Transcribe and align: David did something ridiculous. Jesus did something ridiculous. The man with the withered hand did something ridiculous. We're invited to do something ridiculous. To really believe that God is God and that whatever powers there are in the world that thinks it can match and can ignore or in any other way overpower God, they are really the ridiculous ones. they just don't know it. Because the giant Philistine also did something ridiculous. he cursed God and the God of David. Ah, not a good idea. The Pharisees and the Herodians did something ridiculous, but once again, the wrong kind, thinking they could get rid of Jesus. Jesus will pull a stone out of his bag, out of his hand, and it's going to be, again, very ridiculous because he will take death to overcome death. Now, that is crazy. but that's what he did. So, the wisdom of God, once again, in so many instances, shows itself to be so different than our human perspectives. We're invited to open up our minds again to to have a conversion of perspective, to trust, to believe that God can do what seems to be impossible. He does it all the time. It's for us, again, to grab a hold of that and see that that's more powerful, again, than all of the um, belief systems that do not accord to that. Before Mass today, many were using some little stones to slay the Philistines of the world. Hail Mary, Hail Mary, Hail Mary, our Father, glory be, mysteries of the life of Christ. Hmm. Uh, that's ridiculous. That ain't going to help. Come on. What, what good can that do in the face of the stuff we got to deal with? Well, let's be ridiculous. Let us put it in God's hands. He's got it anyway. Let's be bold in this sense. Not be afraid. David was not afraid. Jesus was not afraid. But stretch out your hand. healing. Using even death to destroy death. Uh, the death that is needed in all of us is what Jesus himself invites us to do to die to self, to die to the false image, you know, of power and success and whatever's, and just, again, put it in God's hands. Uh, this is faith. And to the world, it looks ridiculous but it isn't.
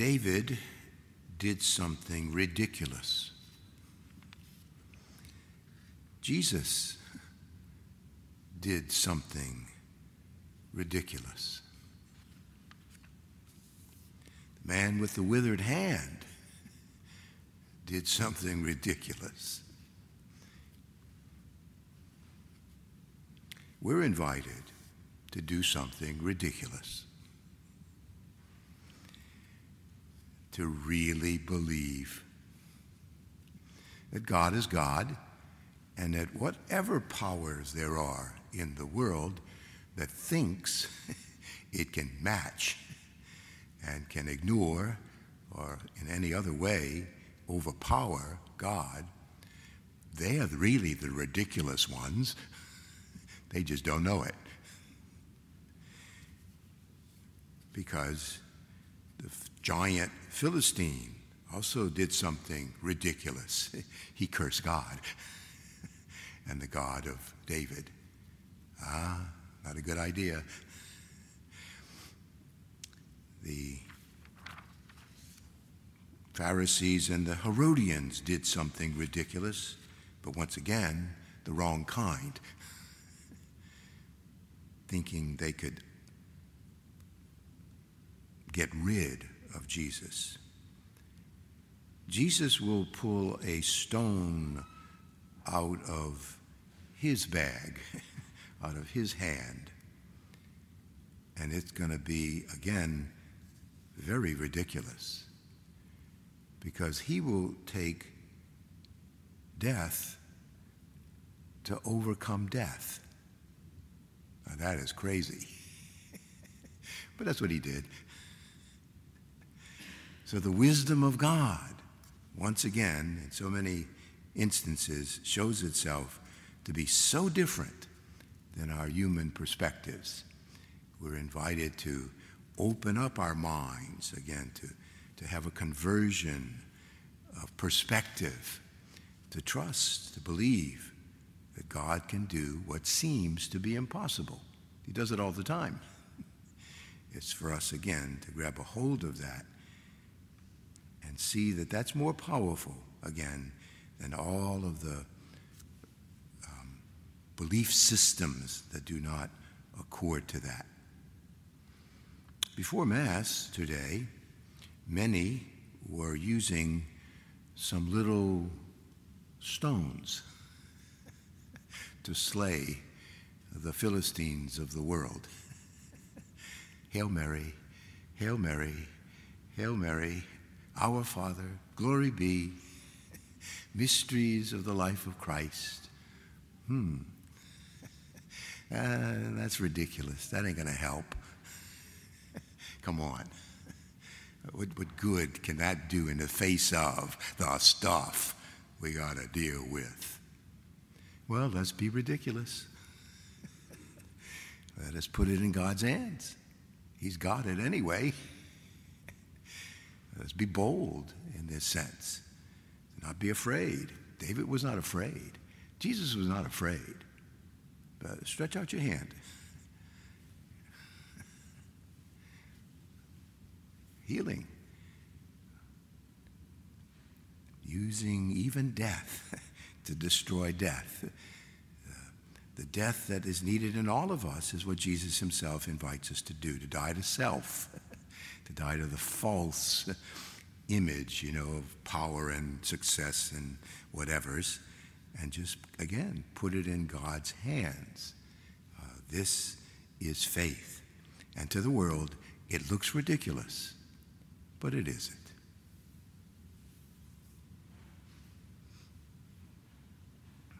David 0.00 0.56
did 1.38 1.60
something 1.60 2.32
ridiculous. 2.32 3.32
Jesus 6.22 6.96
did 8.58 8.90
something 8.90 9.66
ridiculous. 10.72 11.60
The 14.62 14.72
man 14.72 15.00
with 15.00 15.16
the 15.16 15.22
withered 15.22 15.60
hand 15.60 16.24
did 17.84 18.08
something 18.08 18.62
ridiculous. 18.62 19.60
We're 23.82 24.02
invited 24.02 24.62
to 25.32 25.42
do 25.42 25.62
something 25.62 26.16
ridiculous. 26.22 27.04
To 30.52 30.66
really 30.66 31.38
believe 31.38 32.24
that 34.12 34.26
God 34.26 34.54
is 34.54 34.66
God 34.66 35.16
and 35.96 36.14
that 36.14 36.34
whatever 36.34 37.00
powers 37.00 37.72
there 37.72 37.96
are 37.96 38.34
in 38.52 38.74
the 38.74 38.86
world 38.86 39.40
that 39.96 40.10
thinks 40.10 40.88
it 41.72 41.92
can 41.92 42.10
match 42.20 42.76
and 43.86 44.08
can 44.08 44.28
ignore 44.28 44.98
or 45.52 45.78
in 46.00 46.08
any 46.08 46.32
other 46.34 46.52
way 46.52 47.06
overpower 47.48 48.38
God, 48.56 49.04
they 50.14 50.38
are 50.38 50.46
really 50.46 50.94
the 50.94 51.10
ridiculous 51.10 51.88
ones. 51.88 52.36
they 53.50 53.62
just 53.62 53.84
don't 53.84 54.04
know 54.04 54.22
it. 54.22 54.34
Because 57.72 58.38
the 59.18 59.28
giant 59.62 60.10
Philistine 60.28 61.14
also 61.52 61.88
did 61.88 62.12
something 62.12 62.72
ridiculous. 62.82 63.70
he 64.14 64.26
cursed 64.26 64.64
God 64.64 64.98
and 66.48 66.60
the 66.60 66.66
God 66.66 67.06
of 67.06 67.34
David. 67.46 67.90
Ah, 68.82 69.20
not 69.64 69.76
a 69.76 69.82
good 69.82 69.98
idea. 69.98 70.42
The 73.42 73.78
Pharisees 76.34 77.10
and 77.10 77.26
the 77.26 77.34
Herodians 77.34 78.20
did 78.20 78.46
something 78.46 78.96
ridiculous, 78.96 79.76
but 80.22 80.36
once 80.36 80.56
again, 80.56 81.14
the 81.44 81.52
wrong 81.52 81.84
kind, 81.84 82.38
thinking 84.88 85.36
they 85.36 85.52
could 85.52 85.82
get 88.52 88.68
rid 88.74 89.26
of 89.54 89.66
Jesus. 89.66 90.38
Jesus 92.08 92.60
will 92.60 92.86
pull 92.92 93.38
a 93.44 93.60
stone 93.60 94.64
out 95.46 95.78
of 95.88 96.36
his 96.94 97.26
bag, 97.26 97.78
out 98.64 98.76
of 98.76 98.90
his 98.90 99.12
hand, 99.12 99.70
and 101.40 101.52
it's 101.52 101.70
going 101.70 101.90
to 101.90 101.98
be, 101.98 102.44
again, 102.54 103.10
very 103.96 104.34
ridiculous 104.34 105.24
because 106.60 106.98
he 106.98 107.20
will 107.20 107.54
take 107.66 108.06
death 109.58 110.16
to 111.64 111.78
overcome 111.84 112.46
death. 112.48 113.00
Now, 114.46 114.54
that 114.58 114.78
is 114.78 114.92
crazy. 114.92 115.46
but 117.16 117.26
that's 117.26 117.40
what 117.40 117.50
he 117.50 117.58
did. 117.58 117.84
So, 120.30 120.38
the 120.38 120.52
wisdom 120.52 121.02
of 121.02 121.18
God, 121.18 121.74
once 122.38 122.62
again, 122.62 123.20
in 123.24 123.32
so 123.32 123.50
many 123.50 123.86
instances, 124.36 125.18
shows 125.24 125.64
itself 125.64 126.20
to 126.66 126.72
be 126.72 126.86
so 126.86 127.28
different 127.28 127.88
than 128.56 128.70
our 128.70 128.86
human 128.86 129.32
perspectives. 129.32 130.22
We're 131.00 131.16
invited 131.16 131.76
to 131.78 132.08
open 132.58 132.96
up 132.96 133.18
our 133.18 133.34
minds 133.34 134.12
again 134.12 134.52
to 134.54 134.68
to 135.16 135.26
have 135.26 135.46
a 135.46 135.50
conversion 135.50 136.60
of 137.42 137.56
perspective, 137.56 138.60
to 139.30 139.42
trust, 139.42 140.14
to 140.14 140.20
believe 140.20 140.92
that 141.56 141.68
God 141.68 142.06
can 142.06 142.26
do 142.26 142.62
what 142.66 142.86
seems 142.86 143.48
to 143.48 143.58
be 143.58 143.74
impossible. 143.74 144.40
He 144.86 144.92
does 144.92 145.10
it 145.10 145.18
all 145.18 145.32
the 145.32 145.42
time. 145.42 145.80
It's 147.14 147.32
for 147.32 147.52
us, 147.52 147.72
again, 147.72 148.20
to 148.24 148.30
grab 148.30 148.60
a 148.60 148.62
hold 148.62 149.02
of 149.02 149.20
that 149.20 149.44
and 151.10 151.18
see 151.18 151.50
that 151.50 151.68
that's 151.68 151.96
more 151.96 152.14
powerful, 152.14 152.76
again, 153.02 153.50
than 153.98 154.14
all 154.14 154.62
of 154.64 154.80
the 154.80 155.04
um, 156.46 156.78
belief 157.34 157.74
systems 157.74 158.62
that 158.72 158.84
do 158.84 159.00
not 159.00 159.28
accord 159.80 160.28
to 160.28 160.38
that. 160.38 160.66
Before 162.54 162.86
Mass 162.86 163.50
today, 163.52 164.06
many 164.86 165.42
were 165.88 166.14
using 166.14 166.86
some 167.56 167.92
little 167.92 168.46
stones 169.40 170.22
to 172.04 172.14
slay 172.14 172.78
the 173.52 173.72
Philistines 173.72 174.60
of 174.60 174.72
the 174.72 174.82
world. 174.82 175.26
Hail 176.90 177.08
Mary, 177.08 177.52
Hail 178.14 178.38
Mary, 178.38 178.86
Hail 179.56 179.74
Mary, 179.74 180.22
our 180.78 181.04
Father, 181.04 181.58
glory 181.76 182.10
be, 182.10 182.52
mysteries 183.74 184.52
of 184.52 184.64
the 184.64 184.72
life 184.72 185.06
of 185.06 185.18
Christ. 185.18 185.88
Hmm. 186.66 186.96
Uh, 188.72 189.32
that's 189.32 189.58
ridiculous. 189.58 190.28
That 190.28 190.46
ain't 190.46 190.54
going 190.54 190.68
to 190.68 190.72
help. 190.72 191.16
Come 192.82 193.00
on. 193.00 193.24
What, 194.52 194.68
what 194.78 194.96
good 194.96 195.42
can 195.42 195.56
that 195.56 195.88
do 195.88 196.06
in 196.06 196.18
the 196.18 196.28
face 196.28 196.72
of 196.72 197.16
the 197.36 197.58
stuff 197.58 198.36
we 198.80 198.92
got 198.92 199.16
to 199.16 199.26
deal 199.26 199.64
with? 199.68 200.20
Well, 201.26 201.48
let's 201.48 201.72
be 201.72 201.88
ridiculous. 201.88 202.66
Let 204.84 204.94
us 204.94 205.06
put 205.06 205.28
it 205.28 205.40
in 205.40 205.52
God's 205.52 205.82
hands. 205.82 206.36
He's 206.98 207.16
got 207.16 207.46
it 207.46 207.58
anyway. 207.58 208.12
Let's 210.20 210.32
be 210.34 210.44
bold 210.44 211.14
in 211.34 211.46
this 211.46 211.64
sense. 211.64 212.20
Not 213.02 213.18
be 213.18 213.30
afraid. 213.30 213.90
David 214.18 214.46
was 214.46 214.62
not 214.62 214.76
afraid. 214.76 215.38
Jesus 215.78 216.14
was 216.14 216.28
not 216.28 216.44
afraid. 216.44 216.78
But 217.98 218.26
stretch 218.26 218.54
out 218.54 218.70
your 218.70 218.82
hand. 218.82 219.08
healing. 224.06 224.46
Using 227.64 228.30
even 228.32 228.72
death 228.72 229.34
to 229.86 229.94
destroy 229.94 230.52
death. 230.52 231.02
Uh, 231.02 231.92
the 232.56 232.64
death 232.64 233.06
that 233.08 233.24
is 233.24 233.42
needed 233.42 233.74
in 233.74 233.88
all 233.88 234.12
of 234.12 234.26
us 234.26 234.52
is 234.52 234.66
what 234.66 234.76
Jesus 234.76 235.18
himself 235.18 235.66
invites 235.66 236.10
us 236.10 236.20
to 236.22 236.34
do 236.34 236.58
to 236.58 236.66
die 236.66 236.92
to 236.92 237.02
self, 237.02 237.70
to 238.46 238.52
die 238.52 238.76
to 238.76 238.86
the 238.86 238.96
false 238.96 239.88
image, 240.68 241.22
you 241.22 241.32
know, 241.32 241.58
of 241.58 241.84
power 241.84 242.30
and 242.30 242.64
success 242.64 243.32
and 243.34 243.56
whatever's, 243.92 244.60
and 245.20 245.32
just, 245.32 245.58
again, 245.78 246.24
put 246.34 246.54
it 246.54 246.66
in 246.66 246.86
God's 246.86 247.32
hands. 247.32 248.14
Uh, 248.80 248.84
this 249.10 249.56
is 250.00 250.24
faith. 250.24 250.82
And 251.36 251.50
to 251.50 251.60
the 251.60 251.70
world, 251.70 252.14
it 252.48 252.70
looks 252.70 252.94
ridiculous 252.94 253.74
but 254.60 254.74
it 254.74 254.86
isn't. 254.86 255.19